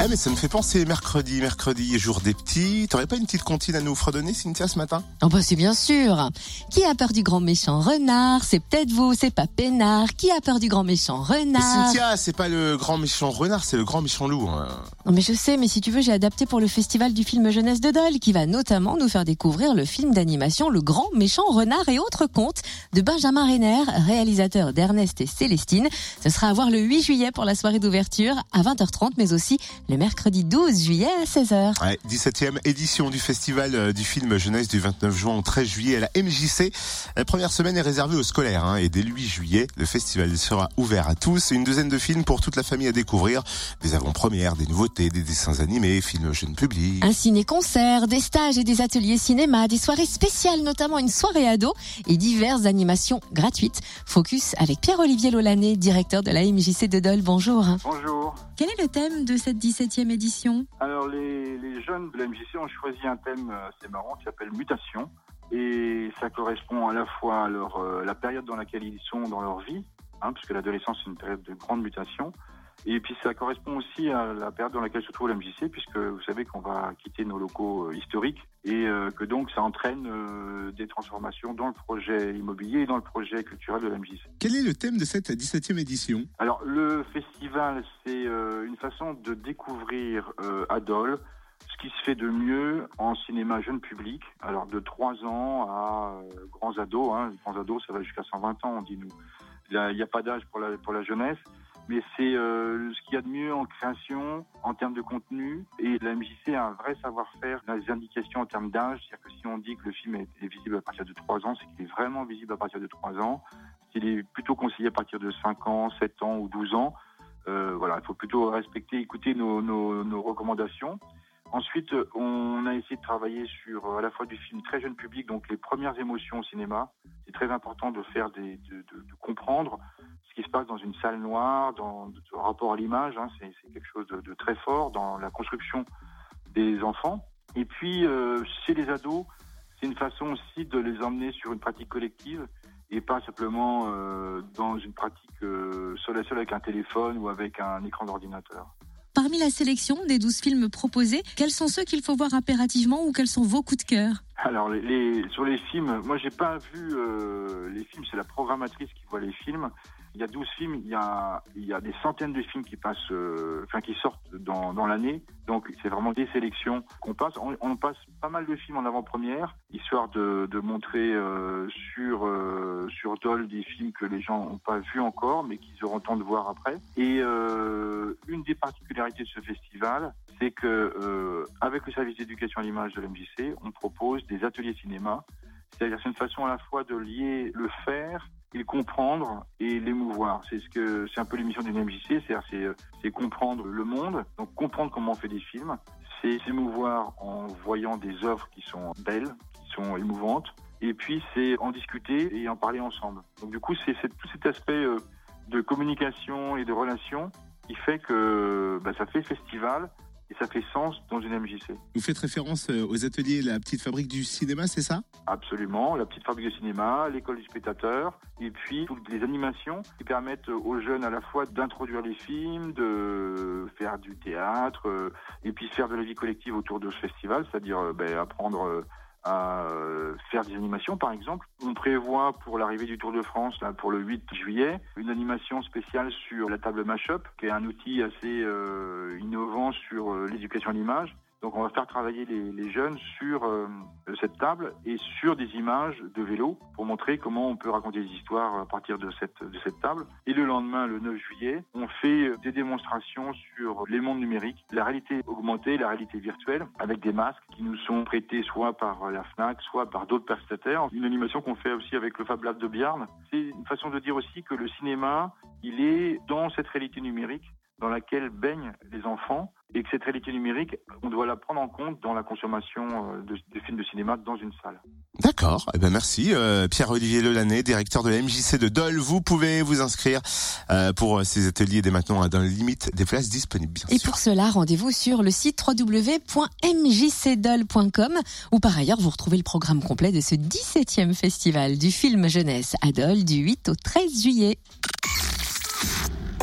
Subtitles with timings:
[0.00, 2.86] Ah mais ça me fait penser mercredi, mercredi, jour des petits.
[2.88, 5.02] T'aurais pas une petite comptine à nous fredonner, Cynthia, ce matin?
[5.24, 6.30] Oh bah c'est bien sûr.
[6.70, 8.44] Qui a peur du grand méchant renard?
[8.44, 10.14] C'est peut-être vous, c'est pas Pénard.
[10.16, 13.64] Qui a peur du grand méchant Mais renard Cynthia, c'est pas le grand méchant renard,
[13.64, 14.48] c'est le grand méchant loup.
[14.48, 14.68] hein.
[15.04, 17.50] Non mais je sais, mais si tu veux, j'ai adapté pour le festival du film
[17.50, 21.46] jeunesse de Dole, qui va notamment nous faire découvrir le film d'animation Le Grand Méchant
[21.48, 25.88] Renard et autres contes de Benjamin Renner, réalisateur d'Ernest et Célestine.
[26.22, 29.58] Ce sera à voir le 8 juillet pour la soirée d'ouverture à 20h30, mais aussi
[29.88, 31.82] le mercredi 12 juillet à 16h.
[31.82, 35.96] Ouais, 17e édition du festival euh, du film jeunesse du 29 juin au 13 juillet
[35.96, 36.72] à la MJC.
[37.16, 40.36] La première semaine est réservée aux scolaires hein, et dès le 8 juillet, le festival
[40.36, 41.52] sera ouvert à tous.
[41.52, 43.42] Une douzaine de films pour toute la famille à découvrir.
[43.80, 47.02] Des avant-premières, des nouveautés, des dessins animés, films jeunes publics.
[47.02, 51.72] Un ciné-concert, des stages et des ateliers cinéma, des soirées spéciales, notamment une soirée ado
[52.06, 53.80] et diverses animations gratuites.
[54.04, 57.22] Focus avec Pierre-Olivier Lolané, directeur de la MJC de Dole.
[57.22, 57.64] Bonjour.
[57.84, 58.34] Bonjour.
[58.56, 62.66] Quel est le thème de cette 17e édition Alors les, jeunes de la MJC ont
[62.66, 65.08] choisi un thème euh, assez marrant qui s'appelle mutation.
[65.52, 69.22] Et ça correspond à la fois à leur, euh, la période dans laquelle ils sont
[69.22, 69.84] dans leur vie,
[70.20, 72.32] hein, puisque l'adolescence c'est une période de grande mutation,
[72.86, 75.96] et puis ça correspond aussi à la période dans laquelle se trouve la MJC, puisque
[75.96, 80.06] vous savez qu'on va quitter nos locaux euh, historiques et euh, que donc ça entraîne
[80.06, 84.20] euh, des transformations dans le projet immobilier et dans le projet culturel de la MJC.
[84.38, 86.24] Quel est le thème de cette 17e édition?
[86.38, 90.32] Alors le festival, c'est une façon de découvrir
[90.68, 91.18] à Dole
[91.60, 94.22] ce qui se fait de mieux en cinéma jeune public.
[94.40, 96.20] Alors de 3 ans à
[96.52, 99.08] grands ados, hein, grands ados, ça va jusqu'à 120 ans, on dit nous.
[99.70, 101.36] Il n'y a pas d'âge pour la, pour la jeunesse,
[101.88, 105.64] mais c'est euh, ce qu'il y a de mieux en création, en termes de contenu.
[105.78, 109.00] Et la MJC a un vrai savoir-faire dans les indications en termes d'âge.
[109.08, 111.54] C'est-à-dire que si on dit que le film est, visible à partir de 3 ans,
[111.54, 113.42] c'est qu'il est vraiment visible à partir de 3 ans.
[113.92, 116.94] S'il est plutôt conseillé à partir de 5 ans, 7 ans ou 12 ans,
[117.48, 120.98] euh, voilà, il faut plutôt respecter, écouter nos, nos, nos recommandations.
[121.50, 124.94] Ensuite, on a essayé de travailler sur euh, à la fois du film très jeune
[124.94, 126.92] public, donc les premières émotions au cinéma.
[127.24, 129.78] C'est très important de faire des, de, de- de comprendre
[130.38, 133.14] qui se passe dans une salle noire, dans de rapport à l'image.
[133.18, 133.26] hein.
[133.40, 135.84] c'est, quelque chose de, très fort dans la construction
[136.54, 137.24] des enfants.
[137.56, 139.24] Et puis, euh, chez les ados,
[139.80, 142.46] c'est une façon aussi de les emmener sur une pratique collective
[142.88, 147.28] et pas simplement euh, dans une pratique euh, seul à seul avec un téléphone ou
[147.28, 148.68] avec un écran d'ordinateur.
[149.14, 153.10] Parmi la sélection des 12 films proposés, quels sont ceux qu'il faut voir impérativement ou
[153.10, 154.22] quels sont vos coups de cœur?
[154.40, 158.22] Alors, les, les- sur les films, moi, j'ai pas vu euh, les films, c'est la
[158.24, 159.68] programmatrice qui voit les films.
[160.14, 162.64] Il y a 12 films, il y a, il y a des centaines de films
[162.64, 165.22] qui passent, euh, enfin, qui sortent dans, dans l'année.
[165.46, 167.34] Donc, c'est vraiment des sélections qu'on passe.
[167.36, 172.26] On, on passe pas mal de films en avant-première, histoire de, de montrer euh, sur,
[172.26, 176.00] euh, sur Dole des films que les gens n'ont pas vus encore, mais qu'ils auront
[176.00, 176.76] temps de voir après.
[176.96, 182.60] Et euh, une des particularités de ce festival, c'est que euh, avec le service d'éducation
[182.60, 185.24] à l'image de l'MJC, on propose des ateliers cinéma.
[185.70, 189.78] C'est-à-dire c'est une façon à la fois de lier le faire et le comprendre et
[189.78, 190.42] l'émouvoir.
[190.48, 194.54] C'est ce que c'est un peu l'émission d'une MJC, c'est-à-dire c'est, comprendre le monde, donc
[194.54, 195.76] comprendre comment on fait des films,
[196.20, 199.28] c'est s'émouvoir en voyant des œuvres qui sont belles,
[199.64, 203.22] qui sont émouvantes, et puis c'est en discuter et en parler ensemble.
[203.40, 204.96] Donc du coup c'est, c'est tout cet aspect euh,
[205.48, 207.30] de communication et de relation
[207.66, 209.90] qui fait que bah, ça fait festival
[210.30, 211.72] et ça fait sens dans une MJC.
[211.94, 215.00] Vous faites référence euh, aux ateliers La Petite Fabrique du Cinéma, c'est ça?
[215.26, 220.04] Absolument, la petite fabrique de cinéma, l'école du spectateur, et puis toutes les animations qui
[220.04, 225.10] permettent aux jeunes à la fois d'introduire les films, de faire du théâtre, euh,
[225.44, 228.84] et puis faire de la vie collective autour de ce festival, c'est-à-dire euh, ben, apprendre
[229.24, 231.46] à euh, faire des animations par exemple.
[231.64, 235.62] On prévoit pour l'arrivée du Tour de France, là, pour le 8 juillet, une animation
[235.62, 240.70] spéciale sur la table Mashup, qui est un outil assez euh, innovant sur euh, l'éducation
[240.70, 241.16] à l'image.
[241.42, 243.68] Donc on va faire travailler les, les jeunes sur euh,
[244.20, 248.10] cette table et sur des images de vélo pour montrer comment on peut raconter des
[248.10, 250.04] histoires à partir de cette, de cette table.
[250.26, 254.84] Et le lendemain, le 9 juillet, on fait des démonstrations sur les mondes numériques, la
[254.84, 259.22] réalité augmentée, la réalité virtuelle, avec des masques qui nous sont prêtés soit par la
[259.22, 260.88] FNAC, soit par d'autres prestataires.
[260.92, 263.06] Une animation qu'on fait aussi avec le Fab Lab de Biarn.
[263.30, 265.32] C'est une façon de dire aussi que le cinéma,
[265.62, 267.44] il est dans cette réalité numérique
[267.80, 271.68] dans laquelle baignent les enfants et que cette réalité numérique, on doit la prendre en
[271.68, 274.80] compte dans la consommation euh, de, de films de cinéma dans une salle.
[275.20, 278.96] D'accord, eh ben merci euh, Pierre-Olivier Lelanné, directeur de la MJC de Dole.
[278.96, 280.20] Vous pouvez vous inscrire
[280.70, 283.74] euh, pour ces ateliers dès maintenant hein, dans la limite des places disponibles.
[283.74, 284.08] Bien Et sûr.
[284.10, 288.12] pour cela, rendez-vous sur le site www.mjcdol.com
[288.52, 292.74] où par ailleurs vous retrouvez le programme complet de ce 17e festival du film jeunesse
[292.80, 294.56] à Dole du 8 au 13 juillet.